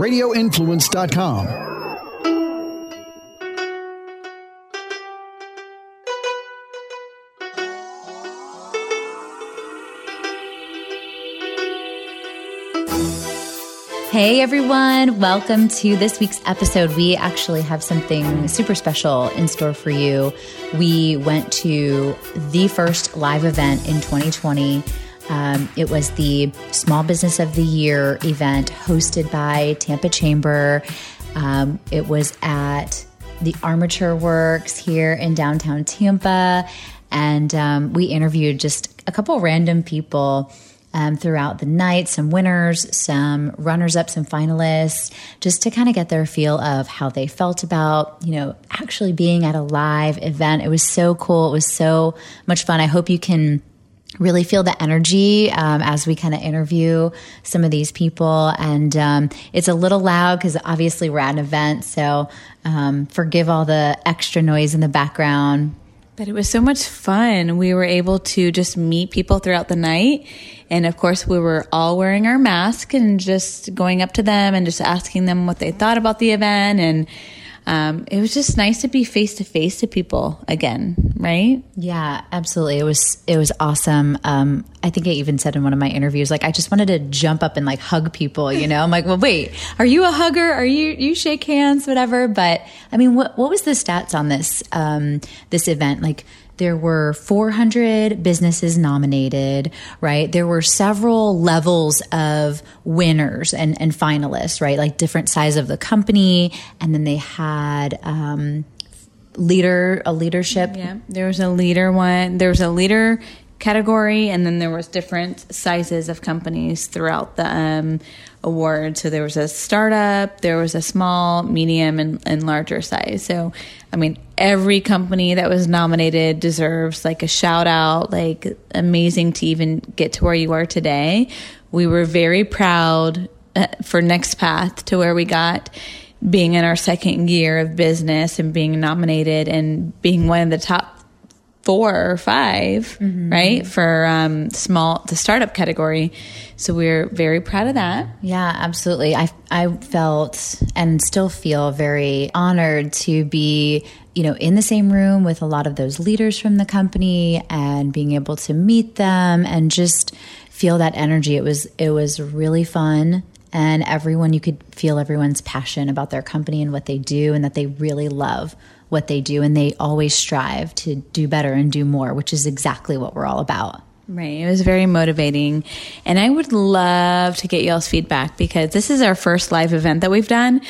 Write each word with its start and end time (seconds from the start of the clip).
radioinfluence.com. 0.00 1.46
Hey 14.10 14.40
everyone, 14.40 15.20
welcome 15.20 15.68
to 15.68 15.96
this 15.96 16.18
week's 16.18 16.40
episode. 16.46 16.96
We 16.96 17.14
actually 17.14 17.60
have 17.60 17.82
something 17.82 18.48
super 18.48 18.74
special 18.74 19.28
in 19.30 19.48
store 19.48 19.74
for 19.74 19.90
you. 19.90 20.32
We 20.78 21.18
went 21.18 21.52
to 21.52 22.16
the 22.50 22.68
first 22.68 23.16
live 23.18 23.44
event 23.44 23.86
in 23.86 23.96
2020. 23.96 24.82
Um, 25.30 25.68
it 25.76 25.88
was 25.88 26.10
the 26.10 26.52
Small 26.72 27.04
Business 27.04 27.38
of 27.38 27.54
the 27.54 27.62
Year 27.62 28.18
event 28.24 28.72
hosted 28.72 29.30
by 29.30 29.74
Tampa 29.78 30.08
Chamber. 30.08 30.82
Um, 31.36 31.78
it 31.92 32.08
was 32.08 32.36
at 32.42 33.06
the 33.40 33.54
Armature 33.62 34.16
Works 34.16 34.76
here 34.76 35.12
in 35.12 35.34
downtown 35.34 35.84
Tampa. 35.84 36.68
And 37.12 37.54
um, 37.54 37.92
we 37.92 38.06
interviewed 38.06 38.58
just 38.58 39.02
a 39.06 39.12
couple 39.12 39.38
random 39.40 39.82
people 39.84 40.52
um, 40.92 41.16
throughout 41.16 41.60
the 41.60 41.66
night, 41.66 42.08
some 42.08 42.30
winners, 42.30 42.96
some 42.96 43.54
runners 43.56 43.94
up, 43.94 44.10
some 44.10 44.24
finalists, 44.24 45.12
just 45.38 45.62
to 45.62 45.70
kind 45.70 45.88
of 45.88 45.94
get 45.94 46.08
their 46.08 46.26
feel 46.26 46.58
of 46.58 46.88
how 46.88 47.08
they 47.08 47.28
felt 47.28 47.62
about, 47.62 48.18
you 48.24 48.32
know, 48.32 48.56
actually 48.70 49.12
being 49.12 49.44
at 49.44 49.54
a 49.54 49.62
live 49.62 50.18
event. 50.22 50.62
It 50.62 50.68
was 50.68 50.82
so 50.82 51.14
cool. 51.14 51.50
It 51.50 51.52
was 51.52 51.72
so 51.72 52.16
much 52.46 52.64
fun. 52.64 52.80
I 52.80 52.86
hope 52.86 53.08
you 53.08 53.18
can 53.20 53.62
really 54.20 54.44
feel 54.44 54.62
the 54.62 54.80
energy 54.80 55.50
um, 55.50 55.80
as 55.82 56.06
we 56.06 56.14
kind 56.14 56.34
of 56.34 56.40
interview 56.40 57.10
some 57.42 57.64
of 57.64 57.72
these 57.72 57.90
people. 57.90 58.52
And 58.58 58.96
um, 58.96 59.30
it's 59.52 59.66
a 59.66 59.74
little 59.74 59.98
loud 59.98 60.38
because 60.38 60.56
obviously 60.64 61.10
we're 61.10 61.18
at 61.18 61.30
an 61.30 61.38
event. 61.38 61.84
So 61.84 62.28
um, 62.64 63.06
forgive 63.06 63.48
all 63.48 63.64
the 63.64 63.98
extra 64.06 64.42
noise 64.42 64.74
in 64.74 64.80
the 64.80 64.88
background. 64.88 65.74
But 66.16 66.28
it 66.28 66.34
was 66.34 66.50
so 66.50 66.60
much 66.60 66.86
fun. 66.86 67.56
We 67.56 67.72
were 67.72 67.82
able 67.82 68.18
to 68.18 68.52
just 68.52 68.76
meet 68.76 69.10
people 69.10 69.38
throughout 69.38 69.68
the 69.68 69.76
night. 69.76 70.26
And 70.68 70.84
of 70.84 70.98
course, 70.98 71.26
we 71.26 71.38
were 71.38 71.66
all 71.72 71.96
wearing 71.96 72.26
our 72.26 72.38
mask 72.38 72.92
and 72.92 73.18
just 73.18 73.74
going 73.74 74.02
up 74.02 74.12
to 74.12 74.22
them 74.22 74.54
and 74.54 74.66
just 74.66 74.82
asking 74.82 75.24
them 75.24 75.46
what 75.46 75.58
they 75.58 75.72
thought 75.72 75.96
about 75.96 76.18
the 76.18 76.32
event. 76.32 76.78
And 76.78 77.08
um, 77.70 78.04
it 78.10 78.20
was 78.20 78.34
just 78.34 78.56
nice 78.56 78.80
to 78.80 78.88
be 78.88 79.04
face 79.04 79.36
to 79.36 79.44
face 79.44 79.78
to 79.78 79.86
people 79.86 80.44
again, 80.48 80.96
right? 81.16 81.62
Yeah, 81.76 82.22
absolutely. 82.32 82.80
It 82.80 82.82
was 82.82 83.22
it 83.28 83.36
was 83.36 83.52
awesome. 83.60 84.18
Um, 84.24 84.64
I 84.82 84.90
think 84.90 85.06
I 85.06 85.10
even 85.10 85.38
said 85.38 85.54
in 85.54 85.62
one 85.62 85.72
of 85.72 85.78
my 85.78 85.86
interviews, 85.86 86.32
like 86.32 86.42
I 86.42 86.50
just 86.50 86.72
wanted 86.72 86.88
to 86.88 86.98
jump 86.98 87.44
up 87.44 87.56
and 87.56 87.64
like 87.64 87.78
hug 87.78 88.12
people. 88.12 88.52
You 88.52 88.66
know, 88.66 88.82
I'm 88.82 88.90
like, 88.90 89.06
well, 89.06 89.18
wait, 89.18 89.52
are 89.78 89.84
you 89.86 90.04
a 90.04 90.10
hugger? 90.10 90.52
Are 90.52 90.64
you 90.64 90.96
you 90.98 91.14
shake 91.14 91.44
hands, 91.44 91.86
whatever? 91.86 92.26
But 92.26 92.62
I 92.90 92.96
mean, 92.96 93.14
what 93.14 93.38
what 93.38 93.50
was 93.50 93.62
the 93.62 93.70
stats 93.70 94.18
on 94.18 94.28
this 94.28 94.64
um, 94.72 95.20
this 95.50 95.68
event? 95.68 96.02
Like 96.02 96.24
there 96.60 96.76
were 96.76 97.14
400 97.14 98.22
businesses 98.22 98.76
nominated, 98.76 99.72
right? 100.02 100.30
There 100.30 100.46
were 100.46 100.60
several 100.60 101.40
levels 101.40 102.02
of 102.12 102.62
winners 102.84 103.54
and, 103.54 103.80
and 103.80 103.92
finalists, 103.92 104.60
right? 104.60 104.76
Like 104.76 104.98
different 104.98 105.30
size 105.30 105.56
of 105.56 105.68
the 105.68 105.78
company. 105.78 106.52
And 106.78 106.92
then 106.92 107.04
they 107.04 107.16
had, 107.16 107.98
um, 108.02 108.66
leader, 109.36 110.02
a 110.04 110.12
leadership. 110.12 110.76
Yeah. 110.76 110.98
There 111.08 111.28
was 111.28 111.40
a 111.40 111.48
leader 111.48 111.90
one. 111.90 112.36
There 112.36 112.50
was 112.50 112.60
a 112.60 112.68
leader 112.68 113.20
category 113.58 114.28
and 114.28 114.44
then 114.44 114.58
there 114.58 114.70
was 114.70 114.86
different 114.86 115.54
sizes 115.54 116.10
of 116.10 116.20
companies 116.20 116.88
throughout 116.88 117.36
the 117.36 117.46
um, 117.46 118.00
award. 118.42 118.96
So 118.96 119.10
there 119.10 119.22
was 119.22 119.36
a 119.36 119.48
startup 119.48 120.40
there 120.40 120.56
was 120.56 120.74
a 120.74 120.82
small 120.82 121.42
medium 121.42 121.98
and, 121.98 122.22
and 122.26 122.46
larger 122.46 122.82
size. 122.82 123.24
So 123.24 123.52
i 123.92 123.96
mean 123.96 124.18
every 124.38 124.80
company 124.80 125.34
that 125.34 125.48
was 125.48 125.66
nominated 125.66 126.40
deserves 126.40 127.04
like 127.04 127.22
a 127.22 127.26
shout 127.26 127.66
out 127.66 128.12
like 128.12 128.56
amazing 128.74 129.32
to 129.34 129.46
even 129.46 129.78
get 129.96 130.14
to 130.14 130.24
where 130.24 130.34
you 130.34 130.52
are 130.52 130.66
today. 130.66 131.28
We 131.72 131.86
were 131.86 132.04
very 132.04 132.44
proud 132.44 133.28
uh, 133.54 133.66
for 133.82 134.00
NextPath 134.00 134.84
to 134.84 134.98
where 134.98 135.14
we 135.14 135.24
got 135.24 135.70
being 136.28 136.54
in 136.54 136.64
our 136.64 136.76
second 136.76 137.30
year 137.30 137.60
of 137.60 137.76
business 137.76 138.38
and 138.38 138.52
being 138.52 138.78
nominated 138.78 139.48
and 139.48 140.00
being 140.02 140.26
one 140.26 140.42
of 140.42 140.50
the 140.50 140.64
top 140.64 140.99
four 141.70 142.10
or 142.10 142.16
5 142.16 142.98
mm-hmm. 142.98 143.30
right 143.30 143.64
for 143.64 144.04
um, 144.04 144.50
small 144.50 145.04
the 145.06 145.14
startup 145.14 145.54
category. 145.54 146.12
So 146.56 146.74
we're 146.74 147.06
very 147.06 147.40
proud 147.40 147.68
of 147.68 147.74
that. 147.74 148.08
Yeah 148.22 148.52
absolutely. 148.56 149.14
I 149.14 149.28
i 149.52 149.68
felt 149.68 150.60
and 150.74 151.00
still 151.00 151.28
feel 151.28 151.70
very 151.70 152.32
honored 152.34 152.92
to 153.04 153.24
be 153.24 153.86
you 154.16 154.24
know 154.24 154.34
in 154.34 154.56
the 154.56 154.62
same 154.62 154.92
room 154.92 155.22
with 155.22 155.42
a 155.42 155.46
lot 155.46 155.68
of 155.68 155.76
those 155.76 156.00
leaders 156.00 156.40
from 156.40 156.56
the 156.56 156.64
company 156.64 157.46
and 157.48 157.92
being 157.92 158.12
able 158.12 158.34
to 158.34 158.52
meet 158.52 158.96
them 158.96 159.46
and 159.46 159.70
just 159.70 160.12
feel 160.50 160.78
that 160.78 160.96
energy. 160.96 161.36
It 161.36 161.44
was 161.44 161.66
it 161.78 161.90
was 161.90 162.18
really 162.18 162.64
fun 162.64 163.22
and 163.52 163.84
everyone 163.84 164.32
you 164.32 164.40
could 164.40 164.60
feel 164.74 164.98
everyone's 164.98 165.40
passion 165.40 165.88
about 165.88 166.10
their 166.10 166.22
company 166.22 166.62
and 166.62 166.72
what 166.72 166.86
they 166.86 166.98
do 166.98 167.32
and 167.32 167.44
that 167.44 167.54
they 167.54 167.66
really 167.66 168.08
love 168.08 168.56
what 168.90 169.06
they 169.06 169.20
do 169.22 169.42
and 169.42 169.56
they 169.56 169.72
always 169.80 170.14
strive 170.14 170.74
to 170.74 170.96
do 170.96 171.26
better 171.26 171.52
and 171.52 171.72
do 171.72 171.84
more, 171.84 172.12
which 172.12 172.32
is 172.34 172.46
exactly 172.46 172.98
what 172.98 173.14
we're 173.14 173.26
all 173.26 173.38
about. 173.38 173.80
Right. 174.06 174.40
It 174.40 174.46
was 174.46 174.62
very 174.62 174.86
motivating. 174.86 175.62
And 176.04 176.18
I 176.18 176.28
would 176.28 176.52
love 176.52 177.36
to 177.38 177.48
get 177.48 177.62
y'all's 177.62 177.86
feedback 177.86 178.36
because 178.36 178.70
this 178.70 178.90
is 178.90 179.02
our 179.02 179.14
first 179.14 179.52
live 179.52 179.72
event 179.72 180.00
that 180.00 180.10
we've 180.10 180.26
done. 180.26 180.62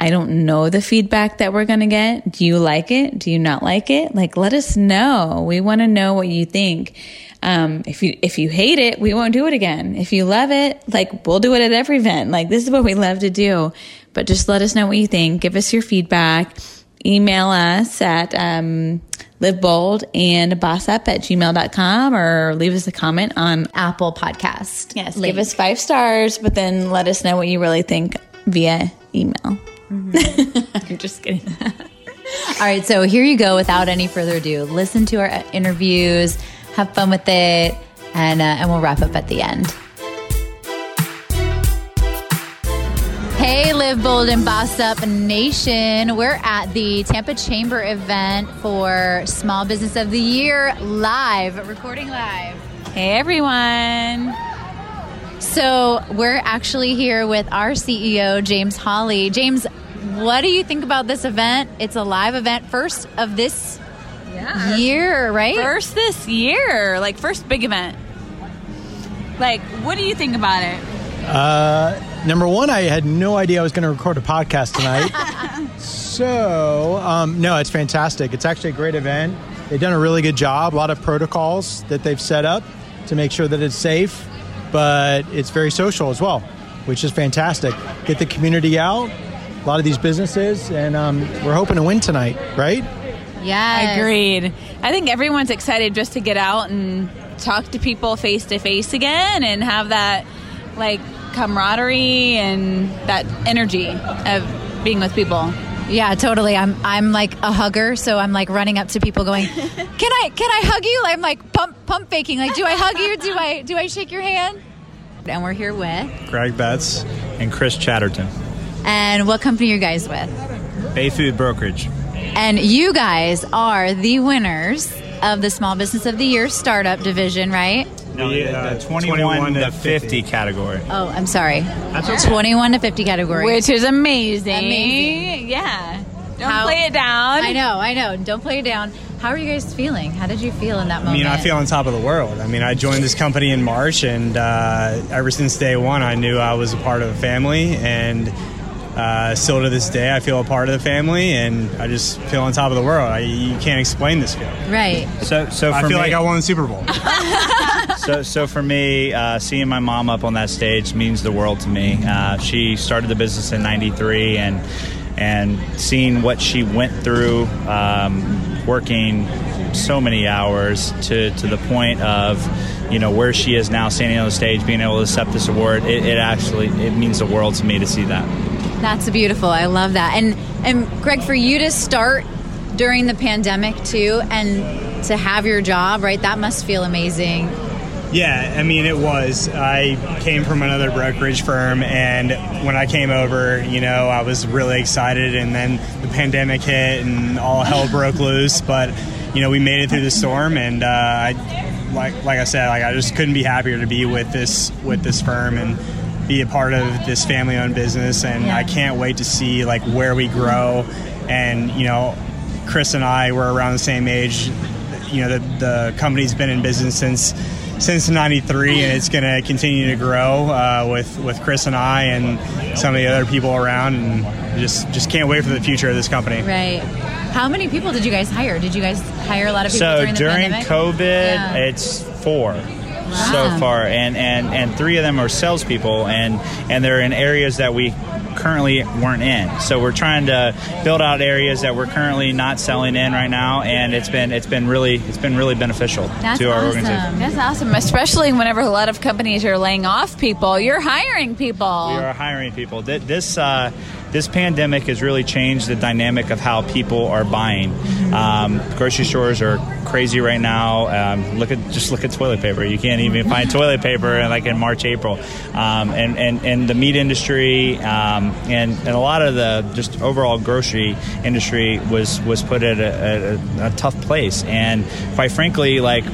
I 0.00 0.10
don't 0.10 0.44
know 0.44 0.70
the 0.70 0.82
feedback 0.82 1.38
that 1.38 1.52
we're 1.52 1.66
going 1.66 1.80
to 1.80 1.86
get. 1.86 2.32
Do 2.32 2.44
you 2.44 2.58
like 2.58 2.90
it? 2.90 3.18
Do 3.18 3.30
you 3.30 3.38
not 3.38 3.62
like 3.62 3.90
it? 3.90 4.14
Like, 4.14 4.36
let 4.36 4.54
us 4.54 4.76
know. 4.76 5.44
We 5.46 5.60
want 5.60 5.82
to 5.82 5.86
know 5.86 6.14
what 6.14 6.26
you 6.26 6.46
think. 6.46 6.96
Um, 7.42 7.82
if 7.86 8.02
you, 8.02 8.18
if 8.22 8.38
you 8.38 8.48
hate 8.48 8.78
it, 8.78 8.98
we 8.98 9.14
won't 9.14 9.32
do 9.32 9.46
it 9.46 9.52
again. 9.52 9.94
If 9.94 10.12
you 10.12 10.24
love 10.24 10.50
it, 10.50 10.82
like, 10.92 11.26
we'll 11.26 11.38
do 11.38 11.54
it 11.54 11.62
at 11.62 11.72
every 11.72 11.98
event. 11.98 12.30
Like, 12.30 12.48
this 12.48 12.64
is 12.64 12.70
what 12.70 12.82
we 12.82 12.94
love 12.94 13.20
to 13.20 13.30
do. 13.30 13.72
But 14.14 14.26
just 14.26 14.48
let 14.48 14.62
us 14.62 14.74
know 14.74 14.88
what 14.88 14.96
you 14.96 15.06
think. 15.06 15.42
Give 15.42 15.54
us 15.54 15.72
your 15.72 15.82
feedback 15.82 16.56
email 17.04 17.48
us 17.48 18.00
at 18.02 18.34
um, 18.34 19.00
live 19.40 19.60
bold 19.60 20.04
and 20.14 20.52
bossup 20.54 21.08
at 21.08 21.20
gmail.com 21.20 22.14
or 22.14 22.54
leave 22.54 22.74
us 22.74 22.86
a 22.86 22.92
comment 22.92 23.32
on 23.36 23.66
Apple 23.74 24.12
Podcast. 24.12 24.94
Yes, 24.94 25.16
link. 25.16 25.34
give 25.34 25.40
us 25.40 25.54
five 25.54 25.78
stars, 25.78 26.38
but 26.38 26.54
then 26.54 26.90
let 26.90 27.08
us 27.08 27.24
know 27.24 27.36
what 27.36 27.48
you 27.48 27.60
really 27.60 27.82
think 27.82 28.16
via 28.46 28.90
email. 29.14 29.58
Mm-hmm. 29.90 30.76
I'm 30.92 30.98
just 30.98 31.22
kidding. 31.22 31.42
All 31.62 32.66
right, 32.66 32.84
so 32.84 33.02
here 33.02 33.24
you 33.24 33.36
go. 33.36 33.56
Without 33.56 33.88
any 33.88 34.06
further 34.06 34.36
ado, 34.36 34.64
listen 34.64 35.06
to 35.06 35.16
our 35.16 35.44
interviews, 35.52 36.36
have 36.74 36.94
fun 36.94 37.10
with 37.10 37.28
it, 37.28 37.74
and 38.14 38.40
uh, 38.40 38.44
and 38.44 38.70
we'll 38.70 38.80
wrap 38.80 39.00
up 39.02 39.16
at 39.16 39.26
the 39.26 39.42
end. 39.42 39.74
Hey, 43.40 43.72
Live 43.72 44.02
Bold 44.02 44.28
and 44.28 44.44
Boss 44.44 44.78
Up 44.78 45.00
Nation. 45.06 46.14
We're 46.14 46.38
at 46.42 46.66
the 46.74 47.04
Tampa 47.04 47.34
Chamber 47.34 47.82
event 47.82 48.50
for 48.60 49.22
Small 49.24 49.64
Business 49.64 49.96
of 49.96 50.10
the 50.10 50.20
Year 50.20 50.76
live, 50.78 51.66
recording 51.66 52.08
live. 52.08 52.54
Hey, 52.88 53.18
everyone. 53.18 54.36
So, 55.40 56.04
we're 56.12 56.36
actually 56.36 56.94
here 56.94 57.26
with 57.26 57.50
our 57.50 57.70
CEO, 57.70 58.44
James 58.44 58.76
Hawley. 58.76 59.30
James, 59.30 59.64
what 60.16 60.42
do 60.42 60.48
you 60.48 60.62
think 60.62 60.84
about 60.84 61.06
this 61.06 61.24
event? 61.24 61.70
It's 61.78 61.96
a 61.96 62.04
live 62.04 62.34
event, 62.34 62.66
first 62.66 63.08
of 63.16 63.36
this 63.36 63.80
yeah. 64.34 64.76
year, 64.76 65.32
right? 65.32 65.56
First 65.56 65.94
this 65.94 66.28
year, 66.28 67.00
like 67.00 67.16
first 67.16 67.48
big 67.48 67.64
event. 67.64 67.96
Like, 69.38 69.62
what 69.82 69.96
do 69.96 70.04
you 70.04 70.14
think 70.14 70.36
about 70.36 70.62
it? 70.62 70.78
Uh, 71.24 72.09
number 72.26 72.46
one, 72.46 72.70
I 72.70 72.82
had 72.82 73.04
no 73.04 73.36
idea 73.36 73.60
I 73.60 73.62
was 73.62 73.72
going 73.72 73.82
to 73.82 73.90
record 73.90 74.16
a 74.16 74.20
podcast 74.20 74.76
tonight. 74.76 75.78
so, 75.78 76.96
um, 76.96 77.40
no, 77.40 77.56
it's 77.56 77.70
fantastic. 77.70 78.32
It's 78.32 78.44
actually 78.44 78.70
a 78.70 78.74
great 78.74 78.94
event. 78.94 79.36
They've 79.68 79.80
done 79.80 79.92
a 79.92 79.98
really 79.98 80.22
good 80.22 80.36
job. 80.36 80.74
A 80.74 80.76
lot 80.76 80.90
of 80.90 81.00
protocols 81.02 81.84
that 81.84 82.02
they've 82.02 82.20
set 82.20 82.44
up 82.44 82.62
to 83.06 83.16
make 83.16 83.32
sure 83.32 83.48
that 83.48 83.60
it's 83.60 83.74
safe, 83.74 84.26
but 84.72 85.26
it's 85.32 85.50
very 85.50 85.70
social 85.70 86.10
as 86.10 86.20
well, 86.20 86.40
which 86.86 87.04
is 87.04 87.10
fantastic. 87.10 87.74
Get 88.04 88.18
the 88.18 88.26
community 88.26 88.78
out, 88.78 89.10
a 89.10 89.66
lot 89.66 89.78
of 89.78 89.84
these 89.84 89.98
businesses, 89.98 90.70
and 90.70 90.96
um, 90.96 91.20
we're 91.44 91.54
hoping 91.54 91.76
to 91.76 91.82
win 91.82 92.00
tonight, 92.00 92.36
right? 92.56 92.84
Yeah, 93.42 93.96
agreed. 93.96 94.52
I 94.82 94.90
think 94.90 95.08
everyone's 95.08 95.50
excited 95.50 95.94
just 95.94 96.12
to 96.12 96.20
get 96.20 96.36
out 96.36 96.70
and 96.70 97.08
talk 97.38 97.66
to 97.70 97.78
people 97.78 98.16
face 98.16 98.44
to 98.46 98.58
face 98.58 98.92
again 98.92 99.42
and 99.42 99.64
have 99.64 99.88
that 99.88 100.26
like 100.76 101.00
camaraderie 101.32 102.36
and 102.36 102.88
that 103.08 103.26
energy 103.46 103.88
of 103.88 104.84
being 104.84 105.00
with 105.00 105.14
people. 105.14 105.52
Yeah, 105.88 106.14
totally. 106.14 106.56
I'm 106.56 106.76
I'm 106.84 107.10
like 107.12 107.34
a 107.42 107.52
hugger, 107.52 107.96
so 107.96 108.18
I'm 108.18 108.32
like 108.32 108.48
running 108.48 108.78
up 108.78 108.88
to 108.88 109.00
people 109.00 109.24
going, 109.24 109.46
"Can 109.46 109.66
I 109.66 110.30
can 110.34 110.50
I 110.50 110.60
hug 110.64 110.84
you?" 110.84 111.02
I'm 111.06 111.20
like 111.20 111.52
pump 111.52 111.76
pump 111.86 112.10
faking. 112.10 112.38
Like, 112.38 112.54
"Do 112.54 112.64
I 112.64 112.74
hug 112.76 112.98
you? 112.98 113.16
Do 113.16 113.34
I 113.36 113.62
do 113.62 113.76
I 113.76 113.88
shake 113.88 114.12
your 114.12 114.22
hand?" 114.22 114.62
And 115.26 115.42
we're 115.42 115.52
here 115.52 115.74
with 115.74 116.30
Greg 116.30 116.56
Betts 116.56 117.04
and 117.38 117.52
Chris 117.52 117.76
Chatterton. 117.76 118.28
And 118.84 119.26
what 119.26 119.40
company 119.40 119.70
are 119.70 119.74
you 119.74 119.80
guys 119.80 120.08
with? 120.08 120.94
Bay 120.94 121.10
Food 121.10 121.36
Brokerage. 121.36 121.88
And 122.14 122.58
you 122.58 122.92
guys 122.92 123.44
are 123.52 123.92
the 123.92 124.20
winners 124.20 124.92
of 125.22 125.42
the 125.42 125.50
Small 125.50 125.76
Business 125.76 126.06
of 126.06 126.18
the 126.18 126.24
Year 126.24 126.48
Startup 126.48 126.98
Division, 127.00 127.50
right? 127.50 127.86
No, 128.20 128.28
The, 128.30 128.42
the, 128.44 128.58
uh, 128.58 128.74
the 128.74 128.80
21, 128.80 129.18
21 129.18 129.54
to 129.54 129.60
to 129.60 129.70
50, 129.72 129.98
50 130.20 130.22
category. 130.22 130.80
Oh, 130.90 131.08
I'm 131.08 131.26
sorry. 131.26 131.58
okay. 131.60 132.16
21 132.16 132.72
to 132.72 132.78
50 132.78 133.04
category. 133.04 133.44
Which 133.44 133.68
is 133.68 133.84
amazing. 133.84 134.56
Amazing. 134.58 135.48
Yeah. 135.48 136.02
Don't 136.38 136.50
How- 136.50 136.64
play 136.64 136.84
it 136.86 136.92
down. 136.92 137.40
I 137.44 137.52
know, 137.52 137.78
I 137.78 137.94
know. 137.94 138.16
Don't 138.16 138.40
play 138.40 138.60
it 138.60 138.62
down. 138.64 138.92
How 139.20 139.28
are 139.28 139.36
you 139.36 139.52
guys 139.52 139.74
feeling? 139.74 140.12
How 140.12 140.26
did 140.26 140.40
you 140.40 140.50
feel 140.52 140.80
in 140.80 140.88
that 140.88 141.04
moment? 141.04 141.08
I 141.08 141.24
moment? 141.24 141.24
mean, 141.24 141.26
I 141.26 141.36
feel 141.42 141.56
on 141.56 141.66
top 141.66 141.84
of 141.86 141.92
the 141.92 142.00
world. 142.00 142.40
I 142.40 142.46
mean, 142.46 142.62
I 142.62 142.72
joined 142.72 143.04
this 143.04 143.14
company 143.14 143.50
in 143.50 143.62
March, 143.62 144.02
and 144.02 144.34
uh, 144.36 145.02
ever 145.10 145.30
since 145.30 145.58
day 145.58 145.76
one, 145.76 146.02
I 146.02 146.14
knew 146.14 146.38
I 146.38 146.54
was 146.54 146.72
a 146.72 146.78
part 146.78 147.02
of 147.02 147.08
the 147.14 147.20
family, 147.20 147.76
and 147.76 148.32
uh, 148.96 149.34
still 149.34 149.60
to 149.62 149.68
this 149.68 149.90
day, 149.90 150.10
I 150.16 150.20
feel 150.20 150.40
a 150.40 150.44
part 150.44 150.70
of 150.70 150.72
the 150.72 150.82
family, 150.82 151.32
and 151.34 151.68
I 151.82 151.86
just 151.86 152.18
feel 152.22 152.42
on 152.44 152.52
top 152.52 152.70
of 152.70 152.76
the 152.76 152.82
world. 152.82 153.10
I, 153.12 153.18
you 153.18 153.58
can't 153.58 153.78
explain 153.78 154.20
this 154.20 154.34
feeling. 154.34 154.70
right. 154.70 155.06
So, 155.20 155.50
so 155.50 155.70
for 155.72 155.76
I 155.76 155.80
feel 155.82 155.90
me, 155.90 155.96
like 155.96 156.12
I 156.14 156.20
won 156.20 156.36
the 156.36 156.42
Super 156.42 156.66
Bowl. 156.66 156.82
so, 158.10 158.22
so 158.22 158.46
for 158.46 158.62
me, 158.62 159.12
uh, 159.12 159.38
seeing 159.38 159.68
my 159.68 159.78
mom 159.78 160.10
up 160.10 160.24
on 160.24 160.34
that 160.34 160.50
stage 160.50 160.94
means 160.94 161.22
the 161.22 161.30
world 161.30 161.60
to 161.60 161.68
me. 161.68 161.98
Uh, 162.04 162.38
she 162.38 162.76
started 162.76 163.08
the 163.08 163.14
business 163.14 163.52
in 163.52 163.62
'93, 163.62 164.36
and 164.36 164.60
and 165.16 165.58
seeing 165.80 166.22
what 166.22 166.40
she 166.40 166.62
went 166.62 166.92
through, 167.04 167.44
um, 167.68 168.66
working 168.66 169.28
so 169.74 170.00
many 170.00 170.26
hours 170.26 170.92
to 171.08 171.30
to 171.36 171.46
the 171.46 171.58
point 171.68 172.00
of 172.00 172.44
you 172.90 172.98
know 172.98 173.10
where 173.10 173.32
she 173.32 173.54
is 173.54 173.70
now, 173.70 173.88
standing 173.88 174.18
on 174.18 174.24
the 174.24 174.32
stage, 174.32 174.66
being 174.66 174.80
able 174.80 174.96
to 174.96 175.02
accept 175.02 175.32
this 175.32 175.48
award. 175.48 175.84
It, 175.84 176.04
it 176.04 176.18
actually 176.18 176.66
it 176.66 176.92
means 176.92 177.20
the 177.20 177.26
world 177.26 177.54
to 177.56 177.64
me 177.64 177.78
to 177.78 177.86
see 177.86 178.04
that. 178.04 178.24
That's 178.80 179.08
beautiful. 179.10 179.50
I 179.50 179.66
love 179.66 179.92
that. 179.92 180.14
And 180.16 180.36
and 180.64 181.02
Greg, 181.02 181.22
for 181.22 181.34
you 181.34 181.60
to 181.60 181.70
start 181.70 182.24
during 182.74 183.06
the 183.06 183.14
pandemic 183.14 183.76
too, 183.84 184.20
and 184.30 185.04
to 185.04 185.16
have 185.16 185.46
your 185.46 185.62
job, 185.62 186.02
right? 186.02 186.20
That 186.20 186.38
must 186.38 186.64
feel 186.64 186.82
amazing. 186.82 187.69
Yeah, 188.12 188.56
I 188.58 188.64
mean, 188.64 188.86
it 188.86 188.96
was. 188.96 189.48
I 189.48 189.94
came 190.20 190.42
from 190.44 190.62
another 190.62 190.90
brokerage 190.90 191.42
firm, 191.42 191.84
and 191.84 192.30
when 192.66 192.76
I 192.76 192.86
came 192.86 193.10
over, 193.10 193.62
you 193.62 193.80
know, 193.80 194.08
I 194.08 194.22
was 194.22 194.48
really 194.48 194.80
excited, 194.80 195.36
and 195.36 195.54
then 195.54 195.76
the 196.02 196.08
pandemic 196.08 196.60
hit, 196.60 197.06
and 197.06 197.38
all 197.38 197.62
hell 197.62 197.88
broke 197.88 198.14
loose. 198.18 198.60
But 198.60 198.92
you 199.32 199.40
know, 199.40 199.50
we 199.50 199.60
made 199.60 199.82
it 199.82 199.90
through 199.90 200.00
the 200.00 200.10
storm, 200.10 200.58
and 200.58 200.82
uh, 200.82 200.86
I, 200.88 201.90
like 201.92 202.24
like 202.24 202.40
I 202.40 202.44
said, 202.44 202.68
like 202.68 202.82
I 202.82 202.92
just 202.94 203.14
couldn't 203.14 203.34
be 203.34 203.44
happier 203.44 203.78
to 203.78 203.86
be 203.86 204.04
with 204.06 204.32
this 204.32 204.72
with 204.82 205.02
this 205.02 205.22
firm 205.22 205.56
and 205.56 205.78
be 206.26 206.40
a 206.40 206.46
part 206.46 206.72
of 206.72 206.86
this 207.06 207.24
family-owned 207.24 207.74
business, 207.74 208.24
and. 208.24 208.50
I 208.50 208.64
can't 208.64 208.98
wait 208.98 209.18
to 209.18 209.24
see 209.24 209.64
like 209.64 209.82
where 209.82 210.16
we 210.16 210.26
grow, 210.26 210.84
and 211.28 211.70
you 211.70 211.84
know, 211.84 212.16
Chris 212.66 212.94
and 212.94 213.04
I 213.04 213.30
were 213.30 213.52
around 213.52 213.72
the 213.72 213.78
same 213.78 214.08
age. 214.08 214.50
You 215.12 215.22
know, 215.22 215.38
the 215.38 215.38
the 215.58 215.94
company's 215.96 216.34
been 216.34 216.50
in 216.50 216.60
business 216.62 216.98
since 216.98 217.32
since 217.80 218.08
'93, 218.08 218.82
and 218.82 218.92
it's 218.96 219.08
going 219.08 219.24
to 219.24 219.42
continue 219.46 219.88
to 219.88 219.96
grow 219.96 220.46
uh, 220.50 220.86
with 220.90 221.18
with 221.18 221.40
Chris 221.42 221.66
and 221.66 221.74
I 221.74 222.04
and 222.04 222.78
some 222.78 222.94
of 222.94 223.00
the 223.00 223.06
other 223.08 223.24
people 223.28 223.54
around, 223.54 223.94
and 223.96 224.60
just 224.60 224.90
just 224.92 225.10
can't 225.10 225.28
wait 225.28 225.42
for 225.42 225.50
the 225.50 225.60
future 225.60 225.88
of 225.88 225.94
this 225.96 226.08
company. 226.08 226.42
Right. 226.42 226.80
How 227.32 227.48
many 227.48 227.68
people 227.68 227.92
did 227.92 228.04
you 228.04 228.10
guys 228.10 228.28
hire? 228.30 228.58
Did 228.58 228.74
you 228.74 228.82
guys 228.82 229.00
hire 229.26 229.46
a 229.46 229.52
lot 229.52 229.64
of 229.66 229.72
people 229.72 229.86
So 229.86 229.96
during 229.98 230.12
the 230.14 230.18
during 230.18 230.50
pandemic? 230.50 230.66
COVID, 230.66 230.98
Yeah. 231.00 231.54
it's 231.54 232.02
four 232.24 232.54
so 233.10 233.56
far, 233.58 233.86
and, 233.86 234.16
and 234.16 234.48
and 234.54 234.76
three 234.76 234.96
of 234.96 235.02
them 235.02 235.18
are 235.18 235.28
salespeople, 235.28 236.06
and 236.06 236.34
and 236.70 236.84
they're 236.84 237.00
in 237.00 237.12
areas 237.12 237.56
that 237.56 237.74
we 237.74 237.90
currently 238.40 238.82
weren't 238.82 239.22
in. 239.22 239.60
So 239.60 239.80
we're 239.80 239.92
trying 239.92 240.26
to 240.26 240.54
build 240.82 241.00
out 241.00 241.20
areas 241.20 241.60
that 241.62 241.76
we're 241.76 241.86
currently 241.86 242.32
not 242.32 242.58
selling 242.58 242.96
in 242.96 243.12
right 243.12 243.28
now, 243.28 243.62
and 243.62 243.94
it's 243.94 244.08
been 244.08 244.32
it's 244.32 244.46
been 244.46 244.66
really 244.66 244.96
it's 244.96 245.18
been 245.18 245.36
really 245.36 245.54
beneficial 245.54 246.08
That's 246.08 246.38
to 246.40 246.50
our 246.50 246.58
awesome. 246.58 246.78
organization. 246.78 247.18
That's 247.18 247.36
awesome, 247.36 247.74
especially 247.74 248.32
whenever 248.32 248.60
a 248.60 248.70
lot 248.70 248.88
of 248.88 249.00
companies 249.00 249.44
are 249.44 249.58
laying 249.58 249.86
off 249.86 250.18
people. 250.18 250.58
You're 250.58 250.80
hiring 250.80 251.36
people. 251.36 251.88
We 251.90 251.98
are 252.02 252.12
hiring 252.12 252.52
people. 252.52 252.82
This 252.82 253.36
uh, 253.38 253.70
this 254.12 254.28
pandemic 254.28 254.84
has 254.84 255.02
really 255.02 255.24
changed 255.24 255.68
the 255.68 255.76
dynamic 255.76 256.30
of 256.30 256.40
how 256.40 256.62
people 256.62 257.06
are 257.06 257.24
buying. 257.24 257.72
Um, 258.12 258.60
grocery 258.76 259.04
stores 259.04 259.40
are 259.40 259.58
crazy 259.86 260.20
right 260.20 260.40
now. 260.40 260.88
Um, 260.88 261.38
look 261.38 261.50
at 261.50 261.58
just 261.70 261.90
look 261.90 262.04
at 262.04 262.10
toilet 262.12 262.40
paper. 262.40 262.64
You 262.64 262.78
can't 262.78 263.00
even 263.02 263.28
find 263.28 263.50
toilet 263.50 263.82
paper 263.82 264.18
in, 264.18 264.28
like 264.28 264.46
in 264.46 264.58
March, 264.58 264.84
April, 264.84 265.18
um, 265.54 265.90
and, 265.90 266.18
and 266.18 266.44
and 266.44 266.68
the 266.68 266.74
meat 266.74 266.96
industry 266.96 267.76
um, 267.78 268.30
and 268.46 268.72
and 268.72 268.88
a 268.88 268.98
lot 268.98 269.22
of 269.22 269.34
the 269.34 269.70
just 269.74 270.00
overall 270.00 270.38
grocery 270.38 270.96
industry 271.24 271.78
was 271.90 272.20
was 272.22 272.42
put 272.42 272.62
at 272.62 272.78
a, 272.78 273.38
a, 273.60 273.66
a 273.68 273.70
tough 273.70 274.00
place. 274.02 274.42
And 274.44 274.84
quite 275.14 275.32
frankly, 275.32 275.80
like 275.80 276.04